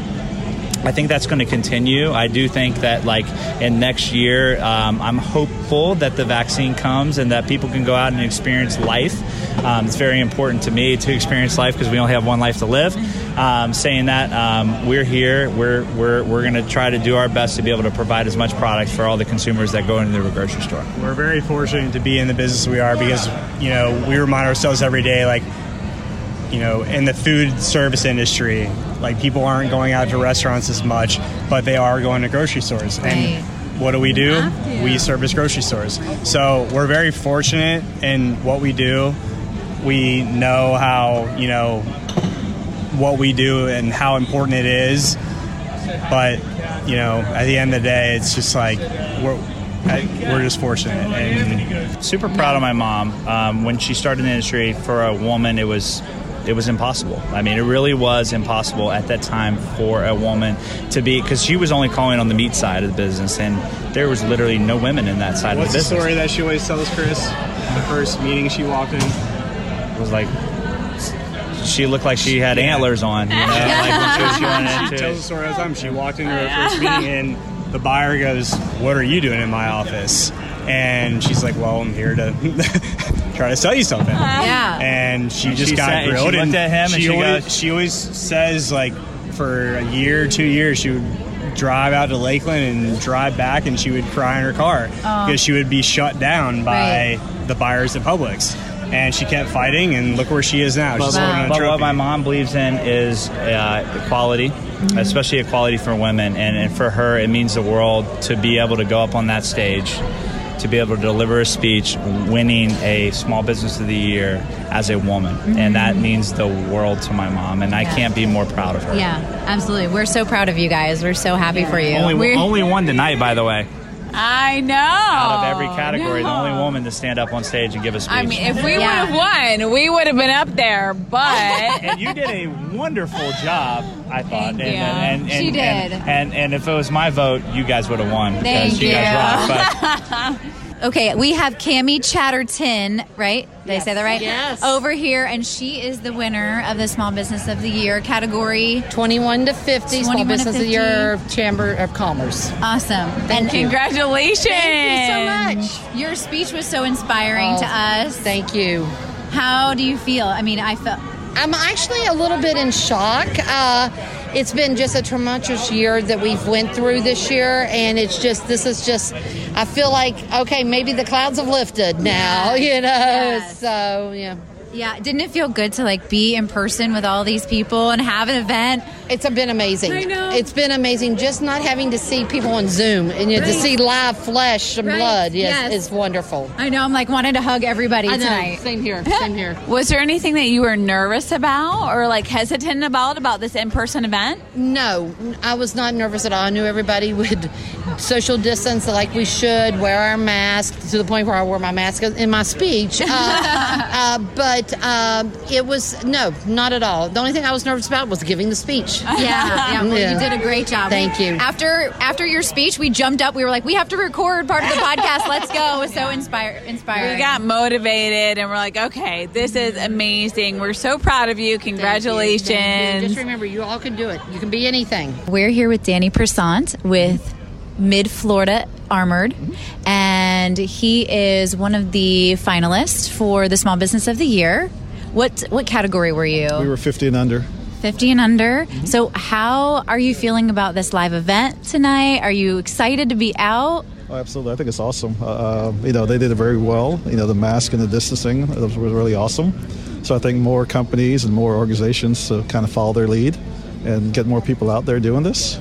I 0.86 0.92
think 0.92 1.08
that's 1.08 1.26
going 1.26 1.40
to 1.40 1.44
continue. 1.46 2.12
I 2.12 2.28
do 2.28 2.48
think 2.48 2.76
that, 2.76 3.04
like, 3.04 3.26
in 3.60 3.80
next 3.80 4.12
year, 4.12 4.62
um, 4.62 5.02
I'm 5.02 5.18
hopeful 5.18 5.96
that 5.96 6.14
the 6.14 6.24
vaccine 6.24 6.76
comes 6.76 7.18
and 7.18 7.32
that 7.32 7.48
people 7.48 7.68
can 7.68 7.82
go 7.82 7.96
out 7.96 8.12
and 8.12 8.22
experience 8.22 8.78
life. 8.78 9.20
Um, 9.64 9.86
it's 9.86 9.96
very 9.96 10.20
important 10.20 10.62
to 10.62 10.70
me 10.70 10.96
to 10.96 11.12
experience 11.12 11.58
life 11.58 11.74
because 11.74 11.90
we 11.90 11.98
only 11.98 12.12
have 12.12 12.24
one 12.24 12.38
life 12.38 12.58
to 12.58 12.66
live. 12.66 12.96
Um, 13.36 13.74
saying 13.74 14.06
that, 14.06 14.32
um, 14.32 14.86
we're 14.86 15.02
here. 15.02 15.50
We're 15.50 15.84
we're 15.96 16.22
we're 16.22 16.42
going 16.42 16.54
to 16.54 16.66
try 16.68 16.88
to 16.88 16.98
do 16.98 17.16
our 17.16 17.28
best 17.28 17.56
to 17.56 17.62
be 17.62 17.72
able 17.72 17.82
to 17.82 17.90
provide 17.90 18.28
as 18.28 18.36
much 18.36 18.54
product 18.54 18.92
for 18.92 19.06
all 19.06 19.16
the 19.16 19.24
consumers 19.24 19.72
that 19.72 19.88
go 19.88 19.98
into 19.98 20.22
the 20.22 20.30
grocery 20.30 20.62
store. 20.62 20.86
We're 21.02 21.14
very 21.14 21.40
fortunate 21.40 21.94
to 21.94 22.00
be 22.00 22.20
in 22.20 22.28
the 22.28 22.34
business 22.34 22.68
we 22.68 22.78
are 22.78 22.96
because 22.96 23.26
you 23.60 23.70
know 23.70 24.06
we 24.08 24.16
remind 24.18 24.46
ourselves 24.46 24.82
every 24.82 25.02
day 25.02 25.26
like 25.26 25.42
you 26.50 26.60
know 26.60 26.82
in 26.82 27.04
the 27.04 27.14
food 27.14 27.60
service 27.60 28.04
industry 28.04 28.68
like 29.00 29.20
people 29.20 29.44
aren't 29.44 29.70
going 29.70 29.92
out 29.92 30.08
to 30.08 30.16
restaurants 30.18 30.68
as 30.70 30.82
much 30.82 31.18
but 31.50 31.64
they 31.64 31.76
are 31.76 32.00
going 32.00 32.22
to 32.22 32.28
grocery 32.28 32.60
stores. 32.62 32.98
Right. 33.00 33.12
and 33.12 33.80
what 33.80 33.90
do 33.92 34.00
we 34.00 34.12
do? 34.14 34.50
We 34.82 34.96
service 34.98 35.34
grocery 35.34 35.60
stores. 35.62 36.00
So 36.24 36.66
we're 36.72 36.86
very 36.86 37.10
fortunate 37.10 37.84
in 38.02 38.42
what 38.42 38.62
we 38.62 38.72
do. 38.72 39.14
We 39.84 40.22
know 40.22 40.74
how 40.76 41.36
you 41.36 41.48
know 41.48 41.80
what 42.96 43.18
we 43.18 43.32
do 43.34 43.68
and 43.68 43.92
how 43.92 44.16
important 44.16 44.54
it 44.56 44.64
is. 44.64 45.16
But 46.08 46.38
you 46.88 46.96
know 46.96 47.18
at 47.20 47.44
the 47.44 47.58
end 47.58 47.74
of 47.74 47.82
the 47.82 47.88
day 47.88 48.16
it's 48.16 48.34
just 48.34 48.54
like 48.54 48.78
we're 48.78 49.38
I- 49.88 50.08
we're 50.32 50.42
just 50.42 50.58
fortunate 50.58 50.94
and 50.96 52.04
super 52.04 52.28
proud 52.30 52.56
of 52.56 52.62
my 52.62 52.72
mom. 52.72 53.12
Um, 53.28 53.62
when 53.64 53.78
she 53.78 53.94
started 53.94 54.20
in 54.20 54.26
the 54.26 54.32
industry, 54.32 54.72
for 54.72 55.04
a 55.04 55.14
woman, 55.14 55.58
it 55.60 55.64
was 55.68 56.02
it 56.46 56.54
was 56.54 56.68
impossible. 56.68 57.20
I 57.30 57.42
mean, 57.42 57.58
it 57.58 57.62
really 57.62 57.94
was 57.94 58.32
impossible 58.32 58.92
at 58.92 59.08
that 59.08 59.22
time 59.22 59.56
for 59.76 60.04
a 60.04 60.14
woman 60.14 60.56
to 60.90 61.02
be 61.02 61.20
because 61.20 61.44
she 61.44 61.56
was 61.56 61.72
only 61.72 61.88
calling 61.88 62.20
on 62.20 62.28
the 62.28 62.34
meat 62.34 62.54
side 62.54 62.84
of 62.84 62.90
the 62.90 62.96
business, 62.96 63.38
and 63.38 63.56
there 63.94 64.08
was 64.08 64.22
literally 64.24 64.58
no 64.58 64.76
women 64.76 65.08
in 65.08 65.18
that 65.18 65.36
side 65.38 65.58
What's 65.58 65.68
of 65.68 65.72
the 65.72 65.78
business 65.78 65.88
the 65.88 65.94
business. 65.96 66.02
story 66.02 66.14
that 66.14 66.30
she 66.30 66.42
always 66.42 66.66
tells 66.66 66.88
Chris? 66.94 67.26
The 67.26 67.84
first 67.88 68.22
meeting 68.22 68.48
she 68.48 68.62
walked 68.62 68.92
in. 68.92 69.02
It 69.02 70.00
was 70.00 70.12
like 70.12 70.28
she 71.66 71.86
looked 71.86 72.04
like 72.04 72.18
she 72.18 72.38
had 72.38 72.58
antlers 72.58 73.02
on. 73.02 73.28
You 73.28 73.36
know, 73.36 73.46
like 73.46 74.00
when 74.00 74.16
she 74.16 74.22
was 74.22 74.38
going 74.38 74.90
She 74.90 74.96
tells 74.96 75.16
the 75.16 75.22
story 75.22 75.46
all 75.46 75.52
the 75.52 75.58
time. 75.58 75.74
She 75.74 75.90
walked 75.90 76.20
into 76.20 76.32
her 76.32 76.48
oh, 76.50 76.68
first 76.68 76.80
meeting 76.80 77.36
and 77.36 77.72
the 77.72 77.78
buyer 77.78 78.18
goes, 78.18 78.54
"What 78.78 78.96
are 78.96 79.02
you 79.02 79.20
doing 79.20 79.40
in 79.40 79.50
my 79.50 79.68
office?" 79.68 80.30
And 80.68 81.22
she's 81.22 81.42
like, 81.44 81.54
"Well, 81.56 81.80
I'm 81.80 81.92
here 81.92 82.14
to 82.14 82.32
try 83.36 83.50
to 83.50 83.56
sell 83.56 83.74
you 83.74 83.84
something." 83.84 84.14
Yeah. 84.14 84.78
And 84.80 85.32
she 85.32 85.54
just 85.54 85.70
she 85.70 85.76
got 85.76 85.88
sat- 85.90 86.02
and 86.04 86.10
grilled. 86.10 86.32
she 86.34 86.40
looked 86.40 86.54
at 86.54 86.70
him 86.70 86.78
and 86.84 86.90
she 86.92 87.02
she 87.02 87.08
always, 87.10 87.44
goes- 87.44 87.56
she 87.56 87.70
always 87.70 87.92
says 87.94 88.72
like 88.72 88.92
for 89.32 89.76
a 89.76 89.84
year, 89.92 90.26
two 90.28 90.44
years, 90.44 90.78
she 90.78 90.90
would 90.90 91.54
drive 91.54 91.92
out 91.92 92.06
to 92.10 92.16
Lakeland 92.16 92.86
and 92.86 93.00
drive 93.00 93.36
back, 93.36 93.66
and 93.66 93.78
she 93.78 93.90
would 93.90 94.04
cry 94.06 94.38
in 94.38 94.44
her 94.44 94.52
car 94.52 94.88
because 94.88 95.40
she 95.40 95.52
would 95.52 95.68
be 95.70 95.82
shut 95.82 96.18
down 96.18 96.64
by 96.64 97.18
the 97.46 97.54
buyers 97.54 97.94
at 97.96 98.02
Publix. 98.02 98.56
And 98.92 99.12
she 99.12 99.24
kept 99.24 99.50
fighting, 99.50 99.94
and 99.96 100.16
look 100.16 100.30
where 100.30 100.44
she 100.44 100.60
is 100.60 100.76
now. 100.76 100.96
She's 100.96 101.16
holding 101.16 101.46
a 101.46 101.48
But 101.48 101.60
what 101.60 101.80
my 101.80 101.90
mom 101.92 102.22
believes 102.22 102.54
in 102.54 102.74
is 102.78 103.28
uh, 103.30 104.00
equality, 104.04 104.52
especially 104.96 105.38
equality 105.40 105.76
for 105.76 105.92
women. 105.94 106.36
And, 106.36 106.56
and 106.56 106.72
for 106.76 106.88
her, 106.90 107.18
it 107.18 107.28
means 107.28 107.54
the 107.54 107.62
world 107.62 108.06
to 108.22 108.36
be 108.36 108.58
able 108.58 108.76
to 108.76 108.84
go 108.84 109.00
up 109.02 109.16
on 109.16 109.26
that 109.26 109.44
stage, 109.44 109.98
to 110.60 110.68
be 110.68 110.78
able 110.78 110.96
to 110.96 111.02
deliver 111.02 111.40
a 111.40 111.46
speech, 111.46 111.96
winning 112.28 112.70
a 112.82 113.10
Small 113.12 113.42
Business 113.42 113.80
of 113.80 113.86
the 113.86 113.96
Year 113.96 114.44
as 114.70 114.90
a 114.90 114.98
woman. 114.98 115.34
And 115.36 115.56
mm-hmm. 115.56 115.72
that 115.74 115.96
means 115.96 116.32
the 116.32 116.46
world 116.46 117.02
to 117.02 117.12
my 117.12 117.28
mom. 117.28 117.62
And 117.62 117.74
I 117.74 117.84
can't 117.84 118.14
be 118.14 118.26
more 118.26 118.44
proud 118.44 118.76
of 118.76 118.82
her. 118.84 118.94
Yeah, 118.94 119.18
absolutely. 119.46 119.88
We're 119.88 120.06
so 120.06 120.24
proud 120.24 120.48
of 120.48 120.58
you 120.58 120.68
guys. 120.68 121.02
We're 121.02 121.14
so 121.14 121.36
happy 121.36 121.64
for 121.64 121.78
you. 121.78 121.96
Only, 121.96 122.14
We're- 122.14 122.36
only 122.36 122.62
one 122.62 122.86
tonight, 122.86 123.18
by 123.18 123.34
the 123.34 123.44
way, 123.44 123.66
I 124.18 124.60
know. 124.60 124.74
out 124.74 125.40
of 125.40 125.44
every 125.44 125.66
category, 125.76 126.22
the 126.22 126.28
only 126.28 126.52
woman 126.52 126.84
to 126.84 126.90
stand 126.90 127.18
up 127.18 127.32
on 127.34 127.44
stage 127.44 127.74
and 127.74 127.82
give 127.82 127.94
a 127.94 128.00
speech. 128.00 128.12
I 128.16 128.22
mean, 128.24 128.40
if 128.40 128.64
we 128.64 128.72
Yeah. 128.72 129.02
would 129.04 129.12
have 129.12 129.60
won, 129.60 129.70
we 129.70 129.90
would 129.90 130.06
have 130.06 130.16
been 130.16 130.30
up 130.30 130.48
there. 130.56 130.94
But 130.94 131.36
and 131.82 132.00
you 132.00 132.14
did 132.14 132.28
a 132.30 132.46
wonderful 132.74 133.30
job, 133.42 133.84
I 134.10 134.22
thought. 134.22 134.56
Thank 134.56 134.60
and, 134.60 134.60
you. 134.60 134.66
And, 134.66 135.22
and, 135.30 135.44
She 135.44 135.50
did. 135.50 135.92
And, 135.92 136.32
and 136.34 136.54
if 136.54 136.66
it 136.66 136.72
was 136.72 136.90
my 136.90 137.10
vote, 137.10 137.42
you 137.52 137.62
guys 137.64 137.88
would 137.90 138.00
have 138.00 138.10
won. 138.10 138.34
Thank 138.40 138.78
because 138.78 138.82
you. 138.82 138.88
you. 138.88 140.52
guys 140.80 140.82
rock. 140.82 140.82
But 140.82 140.86
Okay, 140.88 141.14
we 141.14 141.32
have 141.32 141.54
Cami 141.58 142.04
Chatterton, 142.04 143.02
right? 143.16 143.48
Did 143.66 143.74
I 143.74 143.78
say 143.80 143.94
that 143.94 144.02
right? 144.02 144.20
Yes. 144.20 144.62
Over 144.62 144.90
here, 144.92 145.24
and 145.24 145.44
she 145.46 145.80
is 145.80 146.00
the 146.00 146.12
winner 146.12 146.62
of 146.66 146.76
the 146.78 146.86
Small 146.88 147.10
Business 147.12 147.48
of 147.48 147.60
the 147.62 147.68
Year 147.70 148.00
category. 148.00 148.82
21 148.90 149.46
to 149.46 149.54
50, 149.54 150.02
21 150.02 150.04
Small 150.04 150.18
to 150.18 150.24
Business 150.28 150.46
of 150.54 150.60
50. 150.62 150.64
the 150.66 150.70
Year, 150.72 151.20
Chamber 151.28 151.72
of 151.74 151.92
Commerce. 151.94 152.52
Awesome. 152.62 153.08
And 153.30 153.48
congratulations. 153.50 154.46
Thank 154.46 155.56
you 155.56 155.66
so 155.66 155.80
much. 155.90 155.96
Your 155.96 156.14
speech 156.14 156.52
was 156.52 156.66
so 156.66 156.84
inspiring 156.84 157.54
Oh, 157.56 157.60
to 157.60 157.66
us. 157.66 158.16
Thank 158.18 158.54
you. 158.54 158.84
How 159.30 159.74
do 159.74 159.82
you 159.84 159.96
feel? 159.98 160.26
I 160.26 160.42
mean, 160.42 160.60
I 160.60 160.76
felt. 160.76 161.00
I'm 161.38 161.52
actually 161.52 162.06
a 162.06 162.14
little 162.14 162.38
bit 162.40 162.56
in 162.56 162.70
shock. 162.70 163.28
Uh, 163.46 163.90
it's 164.38 164.52
been 164.52 164.76
just 164.76 164.94
a 164.94 165.02
tremendous 165.02 165.70
year 165.72 166.02
that 166.02 166.20
we've 166.20 166.46
went 166.46 166.74
through 166.74 167.00
this 167.00 167.30
year, 167.30 167.66
and 167.70 167.98
it's 167.98 168.18
just 168.18 168.46
this 168.46 168.66
is 168.66 168.84
just. 168.84 169.14
I 169.54 169.64
feel 169.64 169.90
like 169.90 170.16
okay, 170.42 170.62
maybe 170.64 170.92
the 170.92 171.04
clouds 171.04 171.38
have 171.38 171.48
lifted 171.48 172.00
now. 172.00 172.54
You 172.66 172.80
know, 172.82 172.88
Yes. 172.88 173.58
so 173.60 174.12
yeah, 174.14 174.36
Yeah, 174.72 174.98
didn't 175.00 175.20
it 175.22 175.30
feel 175.30 175.48
good 175.48 175.72
to 175.74 175.84
like 175.84 176.08
be 176.10 176.34
in 176.34 176.48
person 176.48 176.92
with 176.92 177.04
all 177.04 177.24
these 177.24 177.46
people 177.46 177.90
and 177.90 178.00
have 178.02 178.28
an 178.28 178.36
event? 178.36 178.82
It's 179.08 179.28
been 179.30 179.50
amazing. 179.50 179.92
I 179.92 180.02
know. 180.04 180.30
It's 180.30 180.52
been 180.52 180.70
amazing 180.70 181.16
just 181.16 181.42
not 181.42 181.62
having 181.62 181.90
to 181.92 181.98
see 181.98 182.24
people 182.24 182.50
on 182.50 182.68
Zoom 182.68 183.10
and 183.10 183.30
you 183.30 183.40
know, 183.40 183.46
to 183.46 183.52
see 183.52 183.76
live 183.76 184.16
flesh 184.18 184.78
and 184.78 184.88
Right. 184.88 184.98
blood. 184.98 185.32
Yes, 185.32 185.72
Yes. 185.72 185.86
is 185.86 185.90
wonderful. 185.90 186.50
I 186.58 186.68
know. 186.68 186.82
I'm 186.82 186.92
like 186.92 187.08
wanting 187.08 187.34
to 187.34 187.42
hug 187.42 187.64
everybody 187.64 188.08
I 188.08 188.16
know. 188.16 188.24
tonight. 188.24 188.60
Same 188.60 188.82
here. 188.82 189.04
Same 189.18 189.34
here. 189.34 189.56
Was 189.66 189.88
there 189.88 190.00
anything 190.00 190.34
that 190.34 190.46
you 190.48 190.62
were 190.62 190.76
nervous 190.76 191.32
about 191.32 191.94
or 191.94 192.08
like 192.08 192.26
hesitant 192.26 192.84
about 192.84 193.16
about 193.18 193.40
this 193.40 193.54
in 193.54 193.70
person 193.70 194.04
event? 194.04 194.40
No, 194.54 195.14
I 195.42 195.54
was 195.54 195.74
not 195.74 195.94
nervous 195.94 196.24
at 196.24 196.32
all. 196.32 196.42
I 196.42 196.50
knew 196.50 196.64
everybody 196.64 197.12
would 197.12 197.50
social 197.98 198.36
distance 198.38 198.86
like 198.86 199.14
we 199.14 199.24
should, 199.24 199.80
wear 199.80 199.98
our 200.10 200.16
mask 200.16 200.78
to 200.90 200.98
the 200.98 201.04
point 201.04 201.26
where 201.26 201.36
I 201.36 201.42
wore 201.42 201.58
my 201.58 201.72
mask 201.72 202.02
in 202.02 202.30
my 202.30 202.42
speech. 202.42 203.00
Uh, 203.00 203.06
uh, 203.08 204.18
but 204.34 204.72
um, 204.82 205.32
it 205.50 205.64
was, 205.66 206.02
no, 206.04 206.32
not 206.46 206.72
at 206.72 206.82
all. 206.82 207.08
The 207.08 207.20
only 207.20 207.32
thing 207.32 207.44
I 207.44 207.52
was 207.52 207.64
nervous 207.64 207.86
about 207.86 208.08
was 208.08 208.22
giving 208.22 208.48
the 208.50 208.56
speech. 208.56 208.95
Yeah, 209.16 209.72
yeah. 209.72 209.82
Well, 209.82 209.98
Yeah. 209.98 210.12
you 210.12 210.18
did 210.18 210.32
a 210.32 210.42
great 210.42 210.66
job. 210.66 210.90
Thank 210.90 211.18
you. 211.18 211.34
After 211.34 211.92
after 212.00 212.26
your 212.26 212.42
speech, 212.42 212.78
we 212.78 212.90
jumped 212.90 213.22
up. 213.22 213.34
We 213.34 213.44
were 213.44 213.50
like, 213.50 213.64
we 213.64 213.74
have 213.74 213.88
to 213.90 213.96
record 213.96 214.46
part 214.46 214.62
of 214.62 214.68
the 214.70 214.76
podcast. 214.76 215.28
Let's 215.28 215.50
go. 215.52 215.76
It 215.76 215.80
was 215.80 215.94
so 215.94 216.10
inspire, 216.10 216.62
inspiring. 216.66 217.12
We 217.12 217.18
got 217.18 217.40
motivated 217.40 218.38
and 218.38 218.48
we're 218.48 218.56
like, 218.56 218.76
okay, 218.76 219.26
this 219.26 219.56
is 219.56 219.76
amazing. 219.76 220.60
We're 220.60 220.74
so 220.74 220.98
proud 220.98 221.28
of 221.28 221.38
you. 221.38 221.58
Congratulations. 221.58 222.48
Thank 222.48 223.02
you. 223.02 223.08
Just 223.08 223.18
remember, 223.18 223.46
you 223.46 223.62
all 223.62 223.78
can 223.78 223.96
do 223.96 224.08
it. 224.10 224.20
You 224.32 224.38
can 224.38 224.50
be 224.50 224.66
anything. 224.66 225.14
We're 225.26 225.50
here 225.50 225.68
with 225.68 225.82
Danny 225.82 226.10
Persant 226.10 226.82
with 226.84 227.34
Mid 227.78 228.10
Florida 228.10 228.66
Armored, 228.90 229.32
mm-hmm. 229.32 229.88
and 229.88 230.56
he 230.56 231.02
is 231.10 231.56
one 231.56 231.74
of 231.74 231.92
the 231.92 232.34
finalists 232.38 233.10
for 233.10 233.48
the 233.48 233.56
Small 233.56 233.76
Business 233.76 234.06
of 234.08 234.18
the 234.18 234.26
Year. 234.26 234.68
What 235.12 235.44
what 235.50 235.66
category 235.66 236.12
were 236.12 236.26
you? 236.26 236.48
We 236.60 236.68
were 236.68 236.76
50 236.76 237.08
and 237.08 237.16
under. 237.16 237.44
50 237.86 238.10
and 238.10 238.20
under. 238.20 238.66
So, 238.84 239.12
how 239.14 239.84
are 239.86 239.98
you 239.98 240.12
feeling 240.12 240.50
about 240.50 240.74
this 240.74 240.92
live 240.92 241.12
event 241.12 241.62
tonight? 241.62 242.18
Are 242.18 242.32
you 242.32 242.58
excited 242.58 243.10
to 243.10 243.14
be 243.14 243.32
out? 243.38 243.86
Oh, 244.10 244.16
absolutely. 244.16 244.54
I 244.54 244.56
think 244.56 244.68
it's 244.68 244.80
awesome. 244.80 245.14
Uh, 245.22 245.26
uh, 245.26 245.72
you 245.84 245.92
know, 245.92 246.04
they 246.04 246.18
did 246.18 246.32
it 246.32 246.34
very 246.34 246.56
well. 246.56 247.00
You 247.06 247.16
know, 247.16 247.28
the 247.28 247.34
mask 247.36 247.74
and 247.74 247.80
the 247.80 247.86
distancing 247.86 248.48
was 248.48 248.76
was 248.76 248.92
really 248.92 249.14
awesome. 249.14 249.52
So 250.04 250.16
I 250.16 250.18
think 250.18 250.38
more 250.40 250.66
companies 250.66 251.22
and 251.22 251.32
more 251.32 251.54
organizations 251.54 252.26
to 252.26 252.42
kind 252.48 252.64
of 252.64 252.72
follow 252.72 252.92
their 252.92 253.06
lead 253.06 253.38
and 253.84 254.12
get 254.12 254.26
more 254.26 254.40
people 254.40 254.68
out 254.68 254.84
there 254.84 254.98
doing 254.98 255.22
this. 255.22 255.60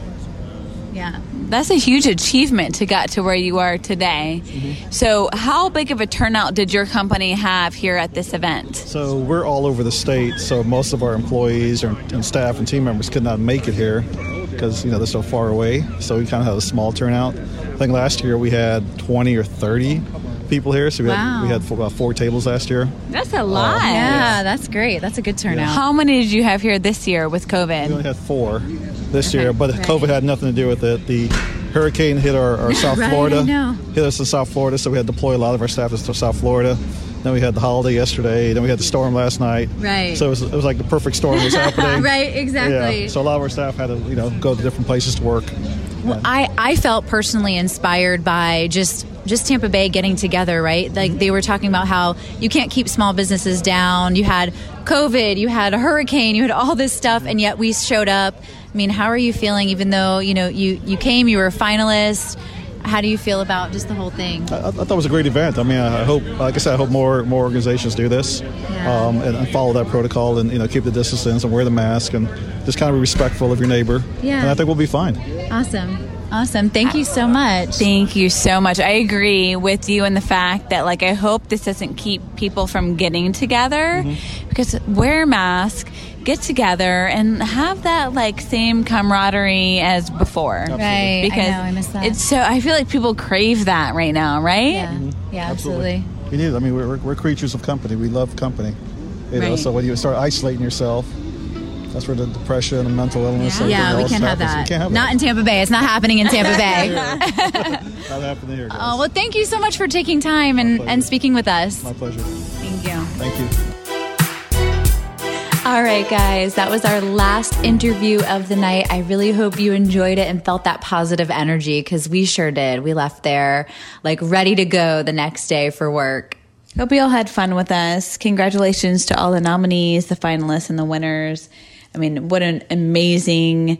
Yeah. 0.93 1.21
That's 1.49 1.69
a 1.69 1.75
huge 1.75 2.07
achievement 2.07 2.75
to 2.75 2.85
get 2.85 3.11
to 3.11 3.23
where 3.23 3.35
you 3.35 3.59
are 3.59 3.77
today. 3.77 4.41
Mm-hmm. 4.43 4.91
So, 4.91 5.29
how 5.33 5.69
big 5.69 5.91
of 5.91 6.01
a 6.01 6.07
turnout 6.07 6.53
did 6.53 6.73
your 6.73 6.85
company 6.85 7.31
have 7.33 7.73
here 7.73 7.97
at 7.97 8.13
this 8.13 8.33
event? 8.33 8.75
So 8.75 9.17
we're 9.17 9.45
all 9.45 9.65
over 9.65 9.83
the 9.83 9.91
state. 9.91 10.39
So 10.39 10.63
most 10.63 10.93
of 10.93 11.03
our 11.03 11.13
employees 11.13 11.83
and 11.83 12.25
staff 12.25 12.57
and 12.57 12.67
team 12.67 12.83
members 12.83 13.09
could 13.09 13.23
not 13.23 13.39
make 13.39 13.67
it 13.67 13.73
here 13.73 14.01
because 14.49 14.85
you 14.85 14.91
know 14.91 14.97
they're 14.97 15.07
so 15.07 15.21
far 15.21 15.49
away. 15.49 15.83
So 15.99 16.17
we 16.17 16.25
kind 16.25 16.41
of 16.41 16.47
had 16.47 16.57
a 16.57 16.61
small 16.61 16.91
turnout. 16.91 17.35
I 17.35 17.77
think 17.77 17.91
last 17.91 18.23
year 18.23 18.37
we 18.37 18.49
had 18.49 18.83
20 18.99 19.35
or 19.35 19.43
30 19.43 20.01
people 20.49 20.71
here. 20.71 20.89
So 20.91 21.03
we 21.03 21.09
Wow. 21.09 21.15
had 21.15 21.41
we 21.43 21.49
had 21.49 21.63
four, 21.63 21.77
about 21.77 21.91
four 21.91 22.13
tables 22.13 22.47
last 22.47 22.69
year. 22.69 22.87
That's 23.09 23.33
a 23.33 23.41
um, 23.41 23.51
lot. 23.51 23.81
Yeah, 23.83 24.43
that's 24.43 24.67
great. 24.67 24.99
That's 24.99 25.17
a 25.17 25.21
good 25.21 25.37
turnout. 25.37 25.67
How 25.75 25.91
many 25.91 26.21
did 26.21 26.31
you 26.31 26.43
have 26.43 26.61
here 26.61 26.79
this 26.79 27.07
year 27.07 27.27
with 27.27 27.47
COVID? 27.47 27.87
We 27.87 27.93
only 27.93 28.03
had 28.03 28.15
four 28.15 28.61
this 29.15 29.33
year, 29.33 29.53
but 29.53 29.71
Right. 29.71 29.81
COVID 29.81 30.09
had 30.09 30.23
nothing 30.23 30.49
to 30.49 30.53
do 30.55 30.67
with 30.67 30.83
it. 30.83 31.07
The 31.07 31.27
hurricane 31.73 32.17
hit 32.17 32.35
our, 32.35 32.57
our 32.57 32.73
South 32.85 32.97
Right, 32.97 33.09
Florida, 33.09 33.43
hit 33.93 34.03
us 34.03 34.19
in 34.19 34.25
South 34.25 34.51
Florida, 34.51 34.77
so 34.77 34.91
we 34.91 34.97
had 34.97 35.07
to 35.07 35.13
deploy 35.13 35.35
a 35.35 35.39
lot 35.39 35.55
of 35.55 35.61
our 35.61 35.67
staff 35.67 35.91
to 35.91 36.13
South 36.13 36.39
Florida. 36.39 36.77
Then 37.23 37.33
we 37.33 37.41
had 37.41 37.55
the 37.55 37.59
holiday 37.59 37.95
yesterday. 37.95 38.53
Then 38.53 38.61
we 38.61 38.69
had 38.69 38.77
the 38.77 38.83
storm 38.83 39.15
last 39.15 39.39
night. 39.39 39.67
Right. 39.79 40.15
So 40.15 40.27
it 40.27 40.29
was, 40.29 40.41
it 40.43 40.51
was 40.53 40.63
like 40.63 40.77
the 40.77 40.83
perfect 40.83 41.15
storm 41.15 41.43
was 41.43 41.53
happening. 41.63 42.03
Right, 42.03 42.35
exactly. 42.35 43.03
Yeah. 43.03 43.07
So 43.07 43.19
a 43.19 43.23
lot 43.23 43.35
of 43.37 43.41
our 43.41 43.49
staff 43.49 43.75
had 43.77 43.87
to 43.87 43.97
you 43.97 44.15
know 44.15 44.29
go 44.39 44.53
to 44.53 44.61
different 44.61 44.85
places 44.85 45.15
to 45.15 45.23
work. 45.23 45.43
Well, 46.03 46.21
I, 46.23 46.47
I 46.55 46.75
felt 46.75 47.07
personally 47.07 47.57
inspired 47.57 48.23
by 48.23 48.67
just 48.69 49.07
just 49.25 49.47
Tampa 49.47 49.69
Bay 49.69 49.89
getting 49.89 50.15
together, 50.17 50.61
right? 50.61 50.93
Like 50.93 51.13
they 51.17 51.31
were 51.31 51.41
talking 51.41 51.67
about 51.67 51.87
how 51.87 52.15
you 52.39 52.47
can't 52.47 52.69
keep 52.69 52.87
small 52.87 53.11
businesses 53.13 53.59
down. 53.63 54.15
You 54.15 54.23
had 54.23 54.53
COVID, 54.85 55.37
you 55.37 55.47
had 55.47 55.73
a 55.73 55.79
hurricane, 55.79 56.35
you 56.35 56.43
had 56.43 56.51
all 56.51 56.75
this 56.75 56.93
stuff, 56.93 57.23
and 57.25 57.41
yet 57.41 57.57
we 57.57 57.73
showed 57.73 58.07
up. 58.07 58.35
I 58.41 58.77
mean, 58.77 58.89
how 58.89 59.05
are 59.05 59.17
you 59.17 59.33
feeling? 59.33 59.69
Even 59.69 59.89
though 59.89 60.19
you 60.19 60.33
know 60.33 60.47
you 60.47 60.79
you 60.85 60.95
came, 60.95 61.27
you 61.27 61.37
were 61.37 61.47
a 61.47 61.51
finalist. 61.51 62.37
How 62.85 63.01
do 63.01 63.07
you 63.07 63.17
feel 63.17 63.41
about 63.41 63.71
just 63.71 63.87
the 63.87 63.93
whole 63.95 64.11
thing? 64.11 64.43
I, 64.51 64.67
I 64.67 64.71
thought 64.71 64.91
it 64.91 64.95
was 64.95 65.05
a 65.05 65.09
great 65.09 65.25
event. 65.25 65.57
I 65.57 65.63
mean, 65.63 65.79
I 65.79 66.03
hope, 66.03 66.23
like 66.39 66.55
I 66.55 66.57
said, 66.57 66.73
I 66.73 66.77
hope 66.77 66.89
more 66.89 67.23
more 67.23 67.43
organizations 67.43 67.95
do 67.95 68.07
this 68.07 68.41
Yeah. 68.41 69.07
um, 69.07 69.21
and, 69.21 69.35
and 69.35 69.47
follow 69.49 69.73
that 69.73 69.87
protocol 69.87 70.37
and 70.39 70.51
you 70.51 70.59
know 70.59 70.67
keep 70.67 70.83
the 70.83 70.91
distance 70.91 71.43
and 71.43 71.51
wear 71.53 71.63
the 71.65 71.71
mask 71.71 72.13
and 72.13 72.27
just 72.65 72.77
kind 72.77 72.89
of 72.89 72.95
be 72.95 72.99
respectful 73.01 73.51
of 73.51 73.59
your 73.59 73.67
neighbor. 73.69 74.03
Yeah. 74.21 74.41
And 74.41 74.49
I 74.49 74.53
think 74.53 74.67
we'll 74.67 74.75
be 74.75 74.85
fine. 74.85 75.15
Awesome, 75.51 75.97
awesome. 76.31 76.69
Thank 76.69 76.93
you 76.95 77.05
so 77.05 77.27
much. 77.27 77.75
Thank 77.75 78.15
you 78.15 78.29
so 78.29 78.59
much. 78.61 78.79
I 78.79 78.91
agree 79.05 79.55
with 79.55 79.89
you 79.89 80.05
in 80.05 80.13
the 80.13 80.21
fact 80.21 80.69
that, 80.71 80.85
like, 80.85 81.03
I 81.03 81.13
hope 81.13 81.47
this 81.49 81.65
doesn't 81.65 81.95
keep 81.95 82.21
people 82.35 82.67
from 82.67 82.95
getting 82.95 83.33
together 83.33 84.03
because 84.49 84.79
wear 84.87 85.23
a 85.23 85.27
mask, 85.27 85.87
get 86.25 86.41
together, 86.41 87.05
and 87.07 87.41
have 87.41 87.83
that, 87.83 88.13
like, 88.13 88.41
same 88.41 88.83
camaraderie 88.83 89.79
as 89.79 90.09
before. 90.09 90.65
Right, 90.69 91.21
I 91.21 91.21
Because 91.23 91.51
know, 91.51 91.59
I 91.61 91.71
miss 91.71 91.87
that. 91.87 92.05
it's 92.05 92.21
so, 92.21 92.37
I 92.39 92.59
feel 92.59 92.73
like 92.73 92.89
people 92.89 93.15
crave 93.15 93.65
that 93.65 93.95
right 93.95 94.13
now, 94.13 94.41
right? 94.41 94.73
Yeah, 94.73 94.87
mm-hmm. 94.91 95.33
yeah, 95.35 95.51
absolutely. 95.51 96.03
We 96.31 96.37
need 96.37 96.45
it. 96.47 96.55
I 96.55 96.59
mean, 96.59 96.75
we're, 96.75 96.87
we're, 96.87 96.97
we're 96.97 97.15
creatures 97.15 97.53
of 97.53 97.61
company. 97.61 97.95
We 97.95 98.09
love 98.09 98.35
company. 98.35 98.75
You 99.31 99.39
know, 99.39 99.49
Right. 99.51 99.59
so 99.59 99.71
when 99.71 99.85
you 99.85 99.95
start 99.95 100.15
isolating 100.17 100.61
yourself, 100.61 101.05
that's 101.93 102.07
where 102.07 102.15
the 102.17 102.25
depression 102.27 102.85
and 102.85 102.95
mental 102.97 103.23
illness. 103.23 103.59
and 103.61 103.69
Yeah, 103.69 103.95
we 103.95 104.03
can't 104.09 104.23
have 104.23 104.39
that. 104.39 104.67
Can't 104.67 104.81
have 104.81 104.91
Not 104.91 105.05
that. 105.07 105.13
in 105.13 105.19
Tampa 105.19 105.43
Bay. 105.43 105.61
It's 105.61 105.71
not 105.71 105.83
happening 105.83 106.19
in 106.19 106.27
Tampa 106.27 106.57
Bay. 106.57 106.89
Not 108.09 108.21
happening 108.21 108.57
here. 108.57 108.67
Guys. 108.67 108.77
Oh, 108.81 108.99
well, 108.99 109.09
thank 109.09 109.33
you 109.35 109.45
so 109.45 109.59
much 109.59 109.77
for 109.77 109.87
taking 109.87 110.19
time 110.19 110.59
and, 110.59 110.77
pleasure. 110.77 110.89
and 110.91 111.03
speaking 111.03 111.33
with 111.33 111.47
us. 111.47 111.83
My 111.83 111.93
pleasure. 111.93 112.19
Thank 112.19 112.83
you. 112.83 113.01
Thank 113.17 113.39
you. 113.69 113.74
All 115.65 115.81
right, 115.81 116.07
guys, 116.07 116.53
that 116.55 116.69
was 116.69 116.85
our 116.85 117.01
last 117.01 117.57
interview 117.63 118.21
of 118.25 118.49
the 118.49 118.55
night. 118.55 118.85
I 118.91 118.99
really 118.99 119.31
hope 119.31 119.59
you 119.59 119.73
enjoyed 119.73 120.19
it 120.19 120.27
and 120.27 120.45
felt 120.45 120.65
that 120.65 120.79
positive 120.81 121.31
energy 121.31 121.79
because 121.79 122.07
we 122.07 122.25
sure 122.25 122.51
did. 122.51 122.83
We 122.83 122.93
left 122.93 123.23
there 123.23 123.67
like 124.03 124.19
ready 124.21 124.53
to 124.53 124.65
go 124.65 125.01
the 125.01 125.11
next 125.11 125.47
day 125.47 125.71
for 125.71 125.89
work. 125.89 126.37
Hope 126.77 126.91
you 126.91 127.01
all 127.01 127.09
had 127.09 127.31
fun 127.31 127.55
with 127.55 127.71
us. 127.71 128.15
Congratulations 128.17 129.07
to 129.07 129.19
all 129.19 129.31
the 129.31 129.41
nominees, 129.41 130.05
the 130.05 130.15
finalists, 130.15 130.69
and 130.69 130.77
the 130.77 130.85
winners. 130.85 131.49
I 131.95 131.97
mean, 131.97 132.29
what 132.29 132.43
an 132.43 132.61
amazing 132.69 133.79